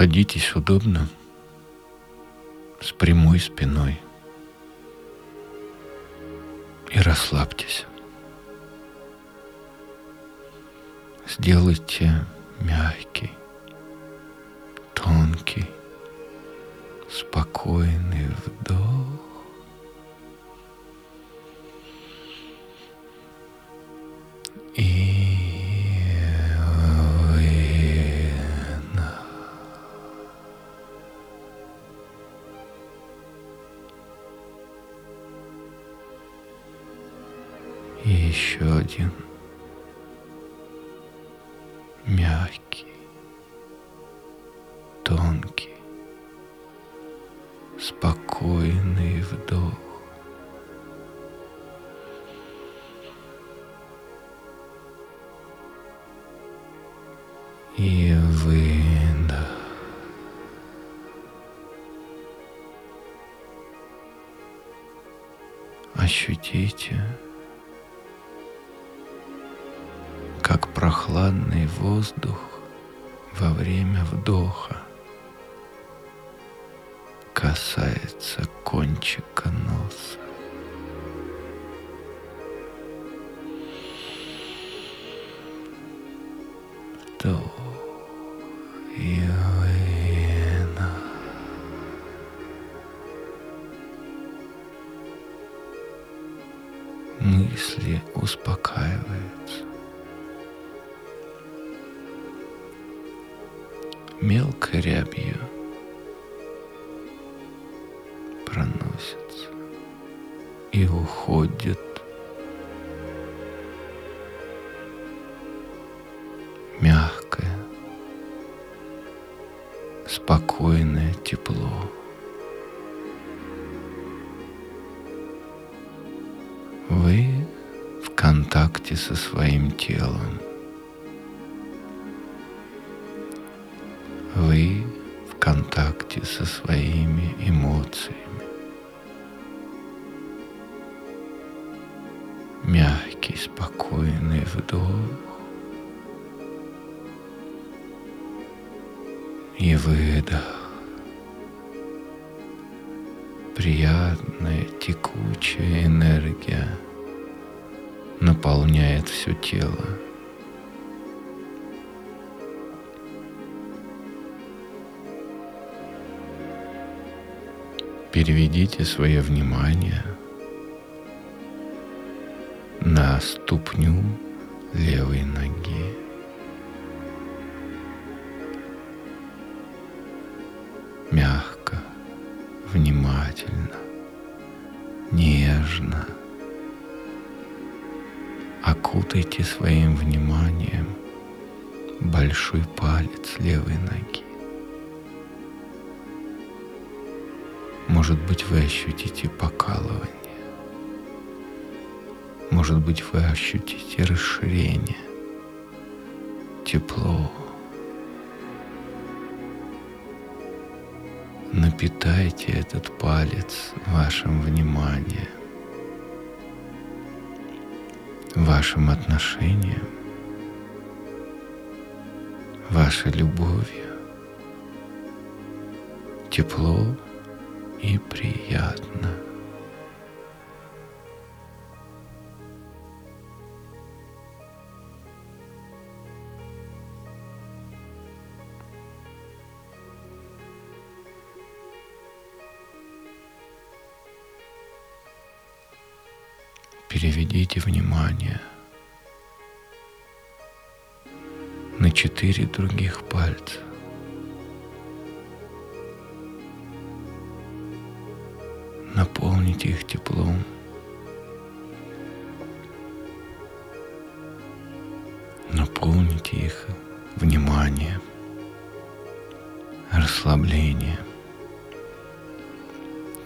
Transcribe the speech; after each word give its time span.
Садитесь 0.00 0.56
удобно, 0.56 1.06
с 2.80 2.90
прямой 2.90 3.38
спиной 3.38 4.00
и 6.90 6.98
расслабьтесь. 7.00 7.84
Сделайте 11.28 12.24
мягкий, 12.60 13.30
тонкий, 14.94 15.66
спокойный 17.10 18.09
еще 38.04 38.64
один 38.78 39.12
мягкий, 42.06 42.86
тонкий, 45.04 45.74
спокойный 47.78 49.20
вдох. 49.22 49.74
И 57.76 58.14
выдох. 58.14 59.56
Ощутите, 65.94 67.00
прохладный 70.90 71.68
воздух 71.78 72.40
во 73.38 73.50
время 73.50 74.04
вдоха 74.10 74.76
касается 77.32 78.42
кончика 78.64 79.50
носа. 79.50 80.18
Вдох 87.20 87.52
и 88.96 89.22
выдох. 89.60 90.98
Мысли 97.20 98.02
успокаиваются. 98.16 99.69
Мелкой 104.20 104.80
рябью 104.82 105.38
проносится 108.44 109.48
и 110.72 110.86
уходит. 110.86 111.78
Мягкое, 116.80 117.58
спокойное 120.06 121.14
тепло. 121.24 121.90
Вы 126.88 127.46
в 128.04 128.14
контакте 128.14 128.96
со 128.96 129.14
своим 129.14 129.70
телом– 129.70 130.40
вдох 144.60 144.80
и 149.58 149.74
выдох. 149.76 150.70
Приятная 153.56 154.64
текучая 154.80 155.84
энергия 155.86 156.68
наполняет 158.20 159.08
все 159.08 159.34
тело. 159.34 159.84
переведите 168.12 168.84
свое 168.84 169.20
внимание 169.20 170.02
на 172.80 173.20
ступню 173.20 174.02
левой 174.74 175.22
ноги. 175.22 175.96
Мягко, 181.10 181.78
внимательно, 182.72 183.76
нежно 185.10 186.06
окутайте 188.62 189.42
своим 189.42 189.96
вниманием 189.96 190.86
большой 192.00 192.62
палец 192.76 193.38
левой 193.38 193.76
ноги. 193.78 194.24
Может 197.88 198.18
быть, 198.28 198.44
вы 198.44 198.60
ощутите 198.60 199.28
покалывание. 199.28 200.19
Может 202.50 202.78
быть, 202.78 203.04
вы 203.12 203.20
ощутите 203.20 204.02
расширение, 204.02 204.96
тепло. 206.64 207.30
Напитайте 211.52 212.52
этот 212.52 212.96
палец 212.98 213.72
вашим 213.86 214.40
вниманием, 214.42 215.28
вашим 218.34 218.90
отношением, 218.90 219.88
вашей 222.70 223.12
любовью. 223.12 223.96
Тепло 226.30 226.96
и 227.80 227.98
приятно. 227.98 229.29
Переведите 247.00 247.60
внимание 247.60 248.38
на 251.78 251.90
четыре 251.90 252.44
других 252.44 253.02
пальца. 253.04 253.58
наполните 258.94 259.70
их 259.70 259.86
теплом. 259.86 260.44
Наполните 265.54 266.36
их 266.36 266.66
вниманием, 267.16 268.02
расслаблением, 269.90 270.98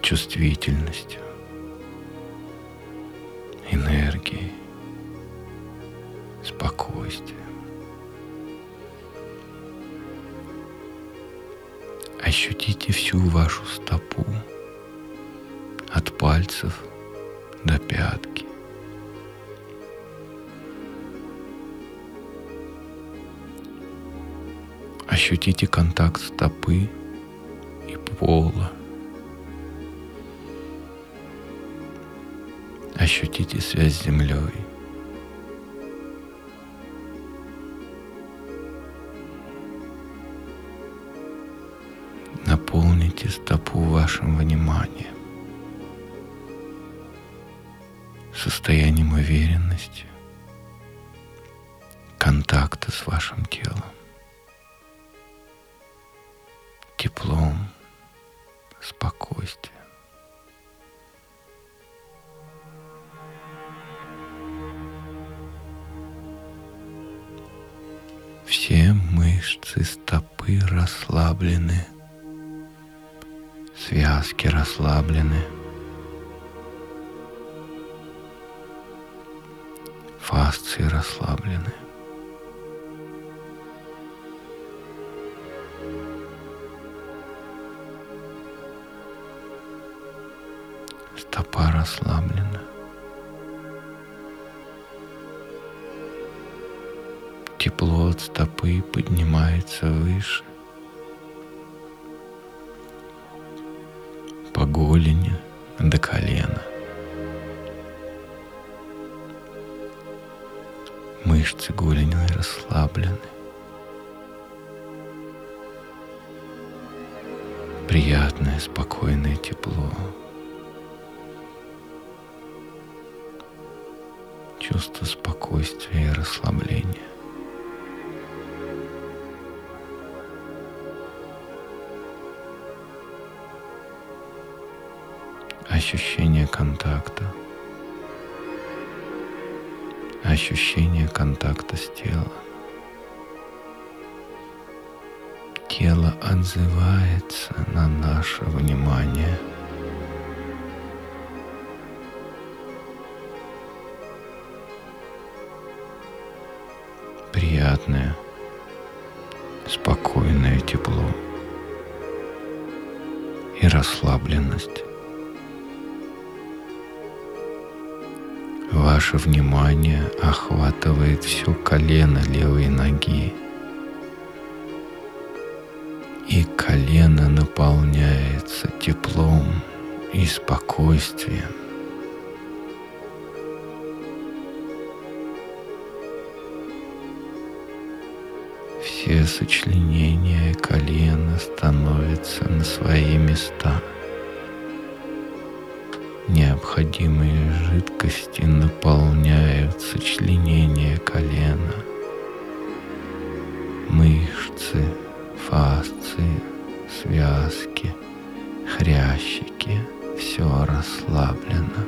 чувствительностью, 0.01 1.24
энергией, 4.25 4.51
спокойствием. 6.43 7.39
Ощутите 12.21 12.91
всю 12.91 13.19
вашу 13.19 13.65
стопу 13.65 14.25
от 15.91 16.17
пальцев 16.17 16.83
до 17.63 17.77
пятки. 17.77 18.45
Ощутите 25.07 25.67
контакт 25.67 26.21
стопы 26.21 26.89
и 27.87 27.97
пола. 28.19 28.71
Ощутите 33.05 33.61
связь 33.61 33.99
с 33.99 34.03
землей. 34.05 34.65
Наполните 42.47 43.29
стопу 43.29 43.79
вашим 43.79 44.37
вниманием, 44.37 45.13
состоянием 48.35 49.13
уверенности, 49.13 50.07
контакта 52.17 52.91
с 52.91 53.05
вашим 53.05 53.45
телом, 53.45 53.83
теплом, 56.97 57.69
спокойствием. 58.81 59.84
Мышцы 69.45 69.83
стопы 69.83 70.59
расслаблены, 70.71 71.85
связки 73.77 74.47
расслаблены, 74.47 75.39
фасции 80.19 80.81
расслаблены. 80.81 81.73
Стопа 91.19 91.71
расслаблена. 91.71 92.74
Тепло 97.65 98.09
от 98.09 98.21
стопы 98.21 98.83
поднимается 98.93 99.87
выше. 99.87 100.43
По 104.53 104.67
голени 104.67 105.33
до 105.79 105.97
колена. 105.97 106.61
Мышцы 111.23 111.73
голени 111.73 112.13
расслаблены. 112.35 113.17
Приятное, 117.87 118.59
спокойное 118.59 119.37
тепло. 119.37 119.89
Чувство 124.59 125.05
спокойствия 125.05 126.11
и 126.11 126.13
расслабления. 126.13 127.14
Ощущение 135.75 136.47
контакта, 136.47 137.25
ощущение 140.23 141.09
контакта 141.09 141.75
с 141.75 141.89
телом. 141.89 142.31
Тело 145.67 146.15
отзывается 146.21 147.53
на 147.73 147.89
наше 147.89 148.45
внимание. 148.45 149.37
Приятное, 157.33 158.15
спокойное 159.67 160.61
тепло 160.61 161.05
и 163.61 163.67
расслабленность. 163.67 164.94
Ваше 168.75 169.15
внимание 169.15 170.03
охватывает 170.21 171.23
все 171.23 171.53
колено 171.53 172.19
левой 172.27 172.67
ноги. 172.67 173.33
И 176.27 176.43
колено 176.57 177.29
наполняется 177.29 178.69
теплом 178.81 179.45
и 180.11 180.25
спокойствием. 180.25 181.55
Все 188.83 189.23
сочленения 189.23 190.53
колена 190.55 191.39
становятся 191.39 192.43
на 192.49 192.65
свои 192.65 193.17
места– 193.17 193.81
необходимые 196.75 197.53
жидкости 197.53 198.41
наполняют 198.41 199.79
сочленение 199.79 200.97
колена, 200.97 201.75
мышцы, 203.89 204.83
фасции, 205.49 206.41
связки, 207.01 207.93
хрящики, 208.67 209.79
все 210.19 210.43
расслаблено, 210.65 211.85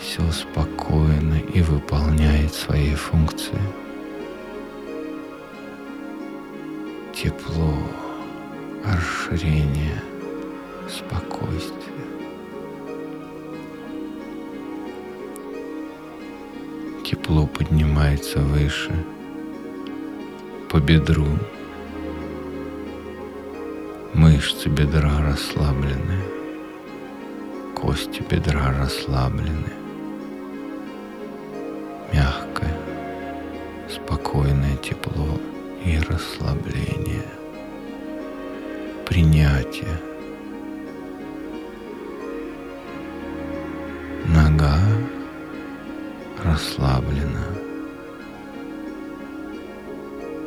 все 0.00 0.22
спокойно 0.32 1.38
и 1.52 1.60
выполняет 1.60 2.54
свои 2.54 2.94
функции. 2.94 3.60
Тепло, 7.14 7.74
расширение, 8.86 10.02
спокойствие. 10.88 12.19
Тепло 17.10 17.44
поднимается 17.44 18.38
выше, 18.38 18.92
по 20.70 20.78
бедру. 20.78 21.26
Мышцы 24.14 24.68
бедра 24.68 25.18
расслаблены, 25.20 26.20
кости 27.74 28.22
бедра 28.30 28.72
расслаблены. 28.78 29.72
Мягкое, 32.12 32.78
спокойное 33.88 34.76
тепло 34.76 35.40
и 35.84 35.98
расслабление. 35.98 37.26
Принятие. 39.04 40.09
Расслаблена. 46.60 47.46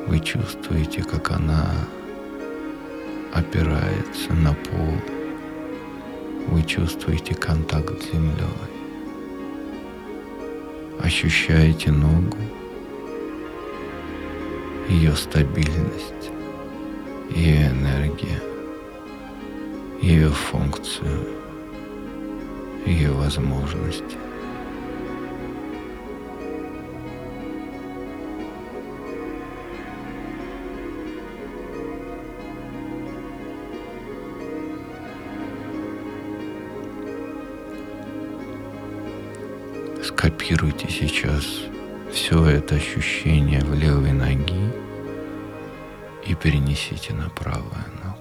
Вы 0.08 0.20
чувствуете, 0.20 1.02
как 1.04 1.32
она 1.32 1.66
опирается 3.34 4.32
на 4.34 4.54
пол. 4.54 4.94
Вы 6.50 6.62
чувствуете 6.64 7.34
контакт 7.34 8.00
с 8.02 8.12
землей. 8.12 8.46
Ощущаете 11.02 11.92
ногу, 11.92 12.38
ее 14.88 15.16
стабильность, 15.16 16.30
ее 17.32 17.72
энергия, 17.72 18.42
ее 20.02 20.30
функцию, 20.30 21.28
ее 22.86 23.12
возможности. 23.12 24.23
Зафиксируйте 40.54 40.88
сейчас 40.88 41.46
все 42.12 42.46
это 42.46 42.76
ощущение 42.76 43.60
в 43.62 43.74
левой 43.74 44.12
ноги 44.12 44.72
и 46.28 46.36
перенесите 46.36 47.12
на 47.12 47.28
правую 47.30 47.84
ногу. 48.04 48.20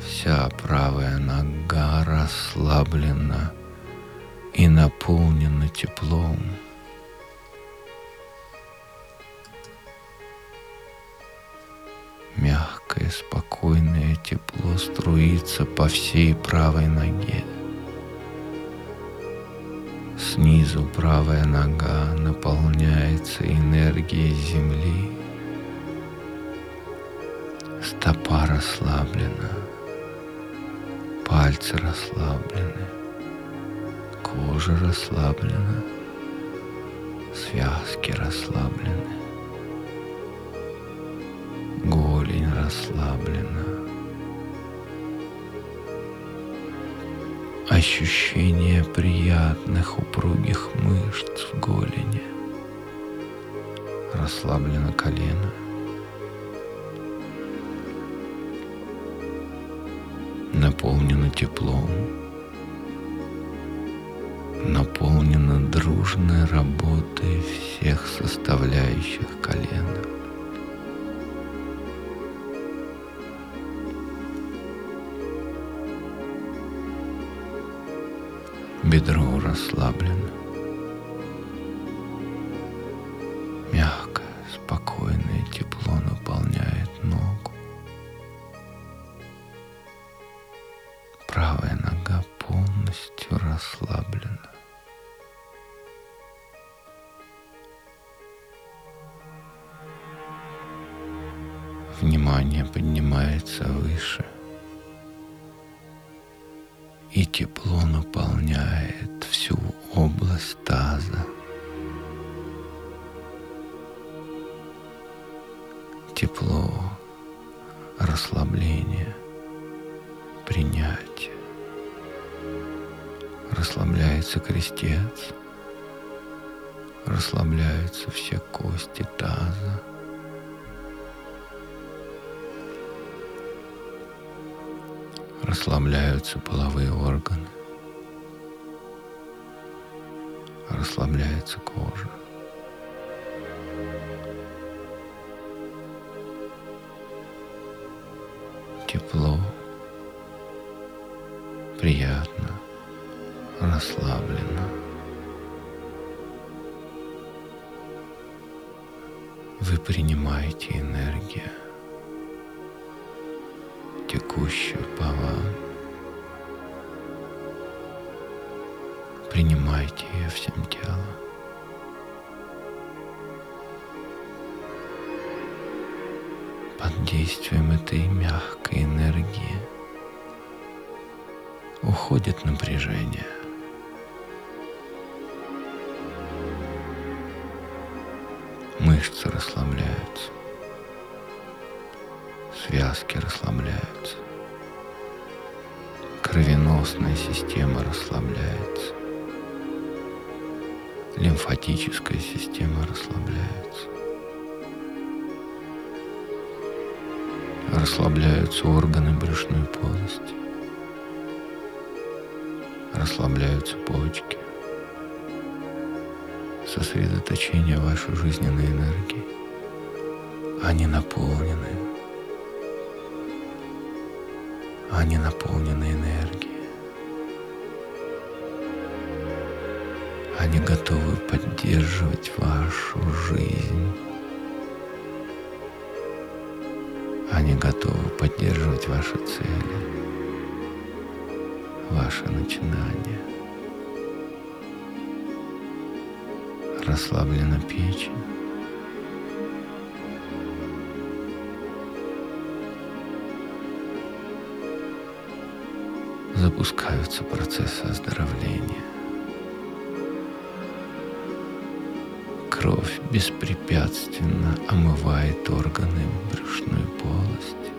Вся 0.00 0.48
правая 0.62 1.18
нога 1.18 2.02
расслаблена 2.06 3.52
и 4.54 4.66
наполнена 4.66 5.68
теплом. 5.68 6.38
Мягкое, 12.36 13.10
спокойное 13.10 14.16
тепло 14.16 14.78
струится 14.78 15.66
по 15.66 15.86
всей 15.86 16.34
правой 16.34 16.86
ноге. 16.86 17.44
Снизу 20.34 20.84
правая 20.84 21.44
нога 21.44 22.14
наполняется 22.14 23.44
энергией 23.44 24.32
земли. 24.32 25.10
Стопа 27.82 28.46
расслаблена, 28.46 29.50
пальцы 31.26 31.76
расслаблены, 31.78 32.86
кожа 34.22 34.78
расслаблена, 34.78 35.82
связки 37.34 38.12
расслаблены, 38.12 39.16
голень 41.82 42.52
расслаблена. 42.52 43.79
Ощущение 47.70 48.82
приятных 48.82 49.96
упругих 49.96 50.70
мышц 50.82 51.46
в 51.52 51.60
голени. 51.60 52.20
Расслаблено 54.12 54.92
колено. 54.92 55.52
Наполнено 60.52 61.30
теплом. 61.30 61.88
Наполнено 64.66 65.64
дружной 65.70 66.46
работой 66.46 67.40
всех 67.40 68.04
составляющих 68.08 69.28
колена. 69.40 70.19
Бедро 78.90 79.38
расслаблено. 79.38 80.49
Расслабление, 118.00 119.14
принятие. 120.46 121.32
Расслабляется 123.52 124.40
крестец, 124.40 125.28
расслабляются 127.06 128.10
все 128.10 128.38
кости 128.52 129.06
таза. 129.16 129.82
расслабляются 135.42 136.38
половые 136.38 136.92
органы, 136.92 137.48
расслабляется 140.68 141.58
кожа. 141.60 142.08
Тепло, 149.10 149.36
приятно, 151.80 152.60
расслабленно. 153.60 154.68
Вы 159.58 159.78
принимаете 159.78 160.78
энергию 160.78 161.50
текущую 164.08 164.84
по 164.96 165.06
вам. 165.06 165.42
Принимайте 169.32 170.04
ее 170.14 170.28
всем 170.28 170.64
телом. 170.66 171.29
Под 176.80 177.04
действием 177.04 177.70
этой 177.72 178.06
мягкой 178.08 178.84
энергии 178.84 179.58
уходит 181.82 182.42
напряжение. 182.46 183.26
Мышцы 188.78 189.28
расслабляются. 189.28 190.30
Связки 192.66 193.18
расслабляются, 193.18 194.16
кровеносная 196.22 197.14
система 197.16 197.82
расслабляется, 197.84 198.94
лимфатическая 201.16 202.18
система 202.18 202.86
расслабляется, 202.86 203.99
расслабляются 207.80 208.68
органы 208.68 209.18
брюшной 209.18 209.64
полости, 209.64 210.34
расслабляются 212.94 213.76
почки, 213.78 214.38
сосредоточение 216.66 217.78
вашей 217.78 218.14
жизненной 218.14 218.66
энергии. 218.66 219.24
Они 220.62 220.86
наполнены 220.86 221.90
они 224.90 225.18
наполнены 225.18 225.92
энергией. 225.92 226.50
Они 230.38 230.58
готовы 230.58 231.16
поддерживать 231.16 232.32
вашу 232.36 233.00
жизнь. 233.26 234.09
Они 237.40 237.54
готовы 237.54 238.10
поддерживать 238.18 238.86
ваши 238.86 239.16
цели, 239.16 239.78
ваши 241.88 242.28
начинания. 242.28 243.18
Расслаблена 246.86 247.58
печень. 247.60 248.12
запускаются 256.34 257.24
процессы 257.24 257.84
оздоровления. 257.84 258.99
Кровь 262.60 263.00
беспрепятственно 263.10 264.54
омывает 264.68 265.48
органы 265.48 266.02
брюшной 266.30 266.84
полости. 266.98 267.72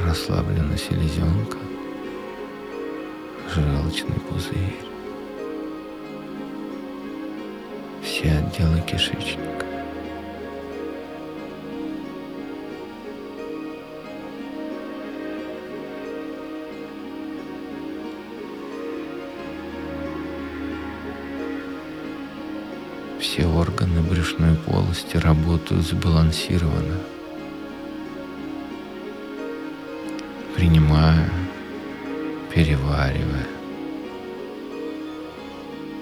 Расслаблена 0.00 0.78
селезенка, 0.78 1.58
желчный 3.54 4.18
пузырь, 4.26 4.74
все 8.02 8.30
отделы 8.38 8.80
кишечника. 8.86 9.65
все 23.36 23.46
органы 23.46 24.00
брюшной 24.00 24.54
полости 24.54 25.18
работают 25.18 25.84
сбалансированно. 25.84 26.98
Принимая, 30.54 31.28
переваривая 32.50 33.46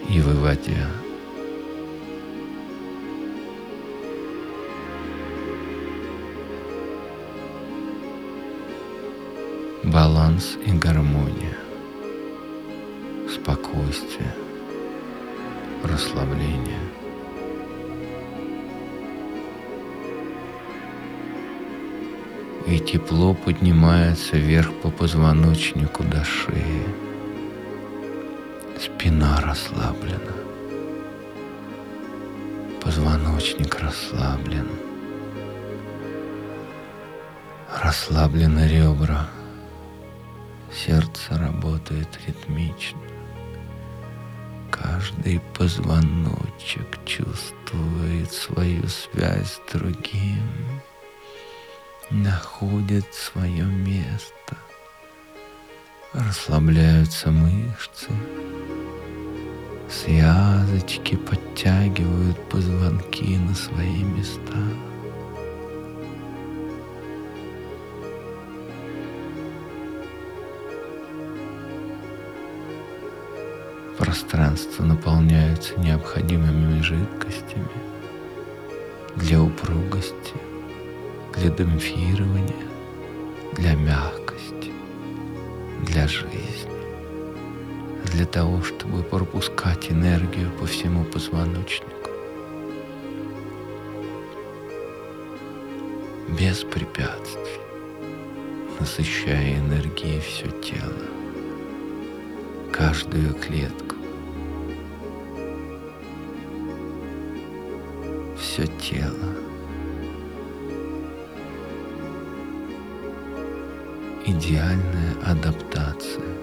и 0.08 0.20
выводя. 0.20 0.88
Баланс 9.82 10.56
и 10.64 10.70
гармония, 10.70 11.58
спокойствие, 13.28 14.32
расслабление– 15.82 16.78
И 22.66 22.78
тепло 22.78 23.34
поднимается 23.34 24.36
вверх 24.36 24.72
по 24.80 24.90
позвоночнику 24.90 26.02
до 26.02 26.24
шеи. 26.24 26.86
Спина 28.80 29.38
расслаблена. 29.42 30.34
Позвоночник 32.82 33.78
расслаблен. 33.80 34.68
Расслаблены 37.82 38.66
ребра. 38.66 39.28
Сердце 40.72 41.38
работает 41.38 42.08
ритмично. 42.26 42.98
Каждый 44.70 45.40
позвоночек 45.56 46.98
чувствует 47.04 48.32
свою 48.32 48.88
связь 48.88 49.52
с 49.52 49.72
другим, 49.72 50.42
находит 52.10 53.12
свое 53.12 53.64
место. 53.64 54.56
Расслабляются 56.12 57.30
мышцы, 57.30 58.10
связочки 59.90 61.16
подтягивают 61.16 62.38
позвонки 62.48 63.36
на 63.36 63.54
свои 63.54 64.02
места. 64.02 64.58
пространство 73.98 74.84
наполняется 74.84 75.78
необходимыми 75.78 76.80
жидкостями 76.82 77.68
для 79.16 79.40
упругости, 79.42 80.34
для 81.36 81.50
демпфирования, 81.50 82.66
для 83.54 83.74
мягкости, 83.74 84.72
для 85.82 86.06
жизни, 86.06 86.70
для 88.12 88.24
того, 88.24 88.62
чтобы 88.62 89.02
пропускать 89.02 89.90
энергию 89.90 90.50
по 90.60 90.66
всему 90.66 91.04
позвоночнику. 91.04 92.10
Без 96.38 96.62
препятствий, 96.64 97.60
насыщая 98.80 99.58
энергией 99.58 100.20
все 100.20 100.48
тело, 100.60 101.06
каждую 102.72 103.34
клетку 103.34 103.96
все 108.36 108.66
тело. 108.66 109.43
Идеальная 114.26 115.14
адаптация. 115.24 116.36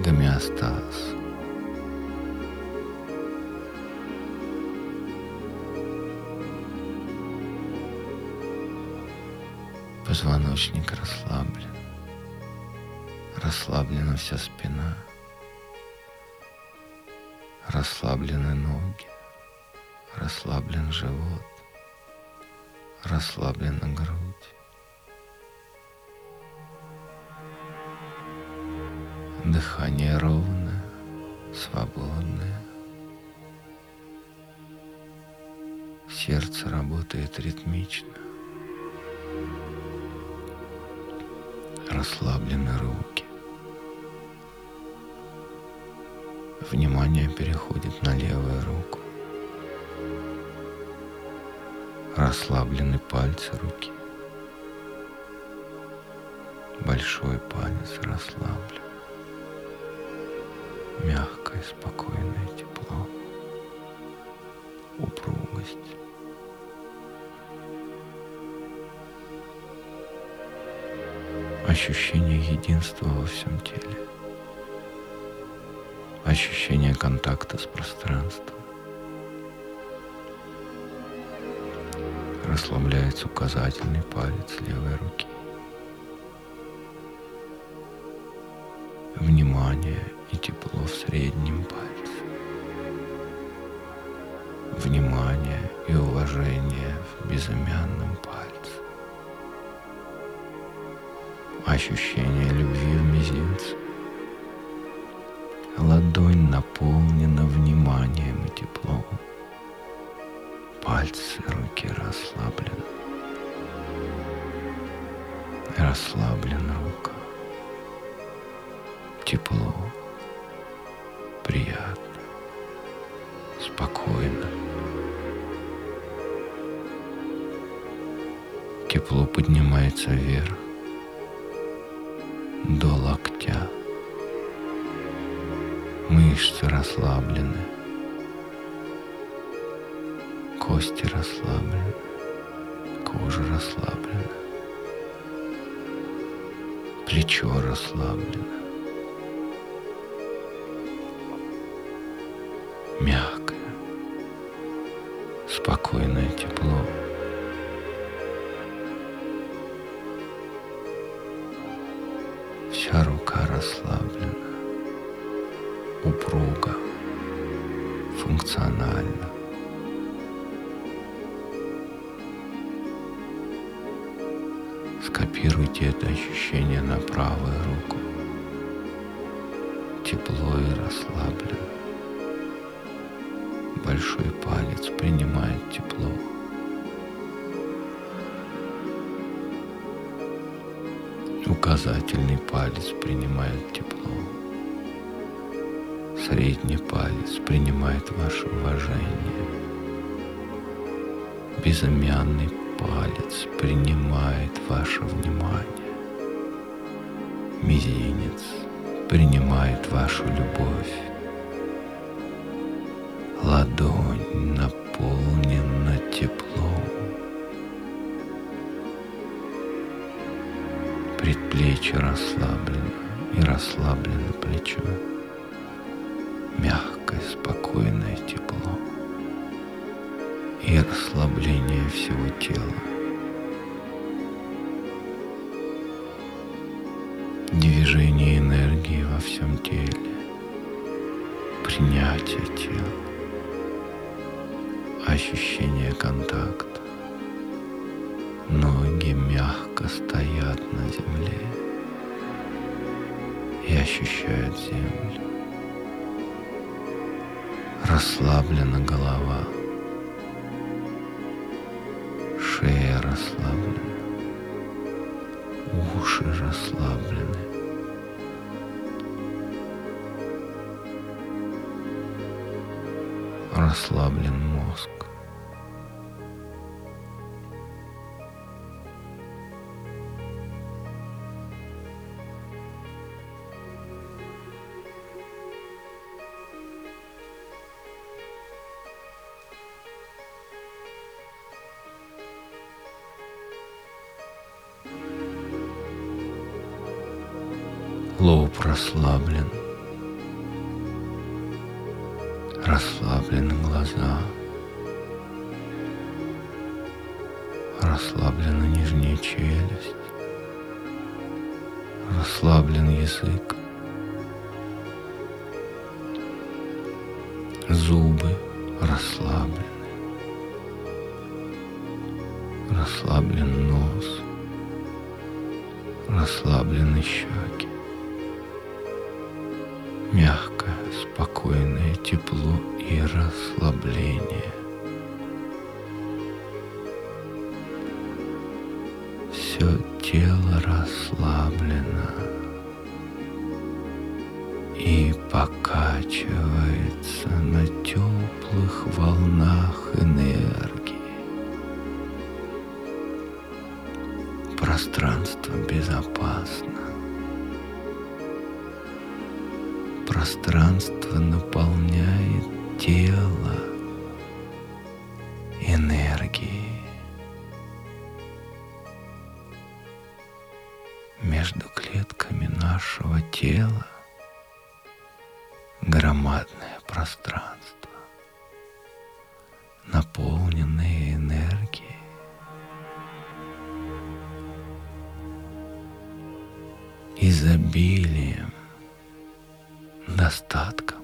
Гомеостаз. 0.00 1.14
Позвоночник 10.06 10.92
расслаблен. 10.92 11.76
Расслаблена 13.42 14.16
вся 14.16 14.36
спина. 14.36 14.96
Расслаблены 17.68 18.54
ноги 18.54 19.06
расслаблен 20.16 20.90
живот, 20.92 21.42
расслаблена 23.04 23.94
грудь. 23.94 24.25
Дыхание 29.46 30.18
ровное, 30.18 30.82
свободное. 31.54 32.60
Сердце 36.10 36.68
работает 36.68 37.38
ритмично. 37.38 38.12
Расслаблены 41.90 42.76
руки. 42.78 43.24
Внимание 46.70 47.28
переходит 47.28 48.02
на 48.02 48.16
левую 48.16 48.64
руку. 48.64 48.98
расслаблены 52.16 52.98
пальцы 52.98 53.52
руки. 53.62 53.90
Большой 56.80 57.38
палец 57.38 57.98
расслаблен. 58.02 58.85
Мягкое, 61.04 61.62
спокойное 61.62 62.46
тепло. 62.56 63.06
Упругость. 64.98 65.76
Ощущение 71.68 72.38
единства 72.38 73.08
во 73.08 73.26
всем 73.26 73.58
теле. 73.60 73.96
Ощущение 76.24 76.94
контакта 76.94 77.58
с 77.58 77.66
пространством. 77.66 78.56
расслабляется 82.56 83.26
указательный 83.26 84.02
палец 84.02 84.60
левой 84.66 84.96
руки. 84.96 85.26
Внимание 89.16 90.02
и 90.32 90.36
тепло 90.36 90.82
в 90.82 90.90
среднем 90.90 91.64
пальце. 91.64 92.12
Внимание 94.78 95.70
и 95.88 95.94
уважение 95.94 96.96
в 97.20 97.28
безымянном 97.30 98.16
пальце. 98.22 98.46
Ощущение 101.64 102.50
любви 102.50 102.96
в 102.96 103.04
мизинце. 103.04 103.76
Ладонь 105.78 106.48
наполнена 106.50 107.44
вниманием 107.44 108.44
и 108.46 108.50
теплом. 108.50 109.04
Пальцы 110.82 111.42
руки 111.48 111.88
расслаблены. 111.88 112.84
Расслаблена 115.76 116.74
рука. 116.84 116.85
Поднимается 129.36 130.08
вверх 130.12 130.56
до 132.64 132.86
локтя. 132.86 133.70
Мышцы 136.08 136.66
расслаблены. 136.66 137.58
Кости 140.58 141.04
расслаблены, 141.04 141.92
кожа 143.04 143.42
расслаблена, 143.50 144.30
плечо 147.06 147.60
расслаблено. 147.60 148.55
Указательный 191.76 192.38
палец 192.38 192.86
принимает 193.02 193.70
тепло. 193.74 194.10
Средний 196.26 196.78
палец 196.78 197.36
принимает 197.46 198.10
ваше 198.12 198.46
уважение. 198.46 199.44
Безымянный 201.62 202.48
палец 202.78 203.46
принимает 203.60 204.52
ваше 204.70 205.02
внимание. 205.02 205.92
Мизинец 207.62 208.42
принимает 209.10 209.86
вашу 209.92 210.24
любовь. 210.24 210.94
Ладонь 213.42 214.05
Предплечье 221.86 221.98
расслаблено 221.98 222.90
и 223.34 223.40
расслаблено 223.42 224.32
плечо. 224.40 224.80
Мягкое, 226.58 227.20
спокойное 227.20 228.16
тепло 228.26 228.78
и 230.64 230.78
расслабление 230.78 231.88
всего 231.90 232.28
тела. 232.40 232.74
Движение 237.52 238.38
энергии 238.38 239.04
во 239.04 239.20
всем 239.20 239.56
теле, 239.58 239.92
принятие 241.62 242.46
тела, 242.56 242.96
ощущение 245.06 245.92
контакта. 245.92 246.80
Ноги 248.48 249.12
мягко 249.12 249.88
стоят 249.88 250.60
на 250.72 250.88
земле 250.88 251.65
и 253.66 253.76
ощущают 253.76 254.56
землю. 254.58 255.22
Расслаблена 257.84 258.78
голова, 258.80 259.44
шея 262.40 263.00
расслаблена, 263.02 263.80
уши 265.98 266.24
расслаблены. 266.24 267.36
Расслаблен 273.54 274.38
мозг. 274.48 274.95
Расслаблены 303.46 303.62
глаза. 303.62 304.20
Расслаблена 307.80 308.66
нижняя 308.66 309.16
челюсть. 309.18 309.94
Расслаблен 312.18 312.88
язык. 312.88 313.54
Покачивается 345.46 347.28
на 347.28 347.66
теплых 347.84 348.86
волнах 348.96 349.90
энергии. 350.00 350.96
Пространство 354.58 355.52
безопасно. 355.68 356.72
пространство 360.06 361.18
наполняет 361.18 362.46
тело 362.78 363.56
энергией. 365.60 366.80
Между 371.22 371.68
клетками 371.74 372.46
нашего 372.46 373.20
тела 373.32 373.95
громадное 375.86 376.80
пространство, 376.86 377.90
наполненное 379.86 381.14
энергией. 381.14 381.96
изобилием 387.18 388.52
достатком. 390.06 391.02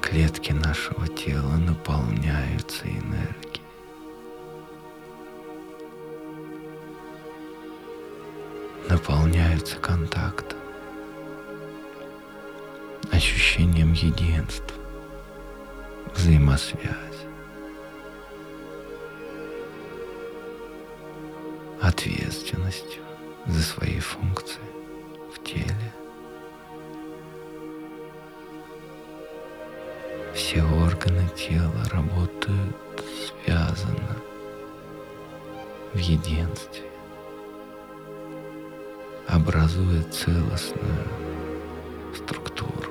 Клетки 0.00 0.52
нашего 0.52 1.08
тела 1.08 1.56
наполняются 1.56 2.86
энергией. 2.86 3.55
Наполняются 9.08 9.76
контактом, 9.76 10.58
ощущением 13.12 13.92
единства, 13.92 14.76
взаимосвязи. 16.12 16.96
ответственностью 21.80 23.02
за 23.46 23.62
свои 23.62 24.00
функции 24.00 24.58
в 25.32 25.40
теле. 25.44 25.92
Все 30.34 30.64
органы 30.64 31.28
тела 31.36 31.84
работают 31.92 32.76
связанно, 33.44 34.16
в 35.94 35.98
единстве, 35.98 36.90
образуя 39.46 40.02
целостную 40.10 41.06
структуру. 42.14 42.90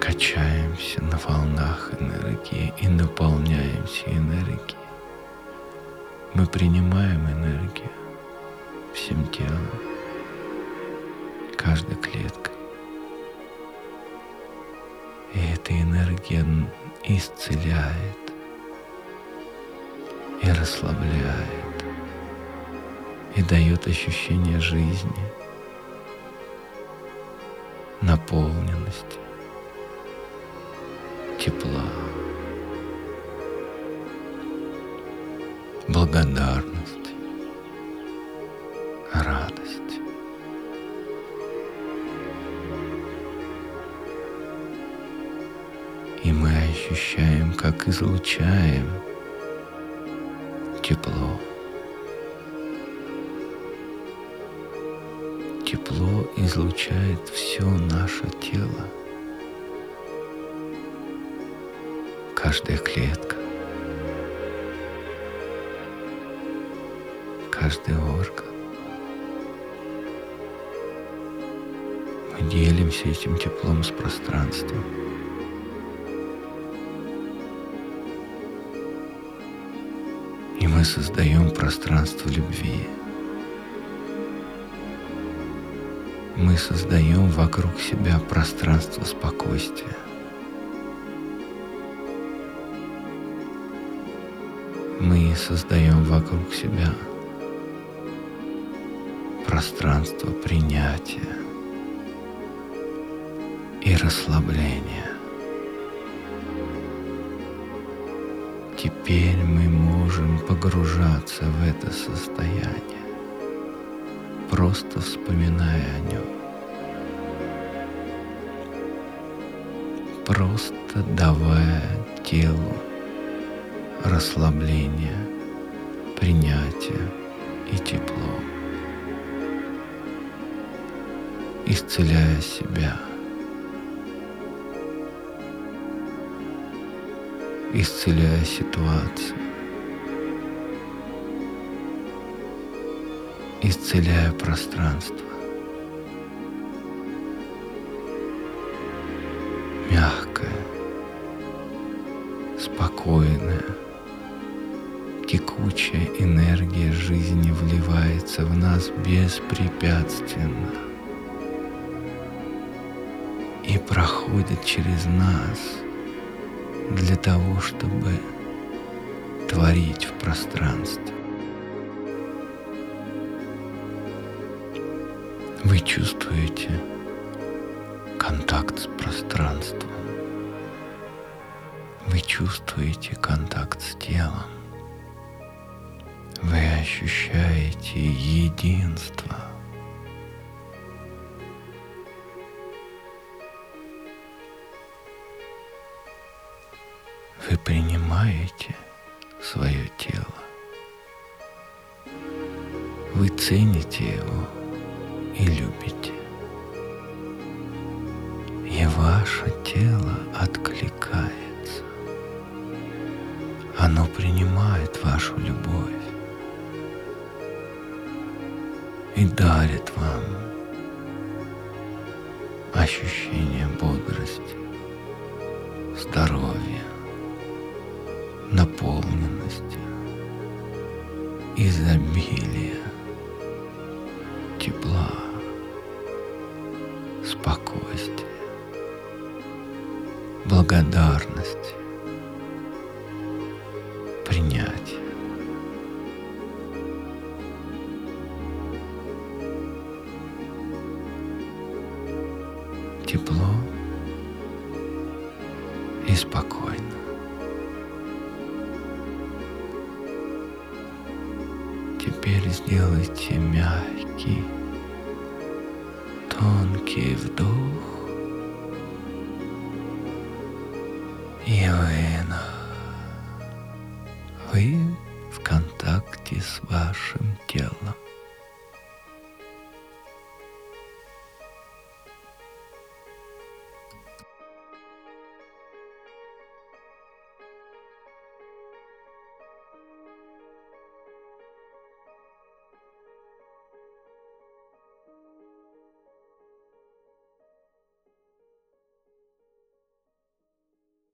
качаемся 0.00 1.02
на 1.02 1.18
волнах 1.18 1.90
энергии 2.00 2.72
и 2.80 2.88
наполняемся 2.88 4.06
энергией. 4.06 4.78
Мы 6.34 6.46
принимаем 6.46 7.26
энергию 7.28 7.90
всем 8.94 9.24
телом, 9.30 9.68
каждой 11.56 11.96
клеткой. 11.96 12.54
И 15.34 15.40
эта 15.54 15.72
энергия 15.72 16.46
исцеляет 17.08 18.32
и 20.42 20.50
расслабляет, 20.50 21.84
и 23.36 23.42
дает 23.42 23.86
ощущение 23.86 24.58
жизни, 24.58 25.12
наполненности 28.02 29.18
тепла, 31.38 31.84
благодарность, 35.86 36.45
излучаем 47.96 48.90
тепло. 50.82 51.40
Тепло 55.64 56.30
излучает 56.36 57.26
все 57.32 57.64
наше 57.64 58.28
тело. 58.38 58.86
Каждая 62.34 62.76
клетка, 62.76 63.36
каждый 67.50 67.96
орган. 67.96 68.44
Мы 72.32 72.50
делимся 72.50 73.08
этим 73.08 73.38
теплом 73.38 73.82
с 73.82 73.88
пространством. 73.88 75.15
Мы 80.76 80.84
создаем 80.84 81.50
пространство 81.52 82.28
любви. 82.28 82.86
Мы 86.36 86.58
создаем 86.58 87.28
вокруг 87.28 87.80
себя 87.80 88.18
пространство 88.18 89.02
спокойствия. 89.04 89.96
Мы 95.00 95.34
создаем 95.34 96.04
вокруг 96.04 96.52
себя 96.52 96.92
пространство 99.46 100.30
принятия 100.30 101.38
и 103.80 103.96
расслабления. 103.96 105.10
Теперь 108.76 109.38
мы 109.38 109.70
можем 109.70 109.85
погружаться 110.48 111.44
в 111.44 111.68
это 111.68 111.92
состояние, 111.92 113.04
просто 114.50 115.00
вспоминая 115.00 115.84
о 115.96 116.12
нем. 116.12 116.24
Просто 120.24 121.02
давая 121.16 121.82
телу 122.24 122.76
расслабление, 124.04 125.16
принятие 126.20 127.10
и 127.72 127.78
тепло, 127.78 128.40
исцеляя 131.66 132.40
себя– 132.40 133.00
исцеляя 137.80 138.42
ситуацию, 138.44 139.36
исцеляя 143.68 144.32
пространство. 144.32 145.16
Мягкое, 149.90 150.56
спокойное, 152.58 153.64
текучая 155.28 156.06
энергия 156.18 156.92
жизни 156.92 157.50
вливается 157.50 158.44
в 158.44 158.56
нас 158.56 158.90
беспрепятственно 159.04 160.70
и 163.64 163.78
проходит 163.78 164.64
через 164.64 165.06
нас– 165.06 165.58
для 166.90 167.16
того, 167.16 167.60
чтобы 167.60 168.20
творить 169.48 170.04
в 170.04 170.12
пространстве. 170.12 171.15
Вы 175.68 175.80
чувствуете 175.80 176.70
контакт 178.20 178.78
с 178.78 178.86
пространством. 178.86 179.90
Вы 182.06 182.20
чувствуете 182.20 183.16
контакт 183.16 183.82
с 183.82 183.96
телом. 183.96 184.46
Вы 186.40 186.56
ощущаете 186.80 187.98
единство. 188.00 189.34
Вы 197.50 197.58
принимаете 197.58 198.76
свое 199.42 199.90
тело. 199.98 200.44
Вы 203.14 203.30
цените 203.30 204.04
его 204.04 204.55
и 205.38 205.44
любите. 205.44 206.12
И 208.64 208.86
ваше 208.86 209.52
тело 209.64 210.18
откликается. 210.34 211.82
Оно 213.78 214.06
принимает 214.06 215.02
вашу 215.04 215.36
любовь 215.38 215.92
и 219.14 219.24
дарит 219.26 219.92
вам 219.96 220.22
ощущение 222.74 223.66
бодрости, 223.80 224.56
здоровья, 225.98 226.84
наполненности, 228.50 229.78
изобилия, 231.56 232.76
благодарности, 240.76 241.74
принятия. 244.26 245.00
Тепло 253.06 253.54
и 256.06 256.14
спокойно. 256.14 256.76
Теперь 261.98 262.50
сделайте 262.50 263.38
мягкий, 263.38 264.44
тонкий 266.28 267.14
вдох 267.14 267.95
и 271.46 271.68
выдох. 271.68 272.45
Вы 272.45 272.45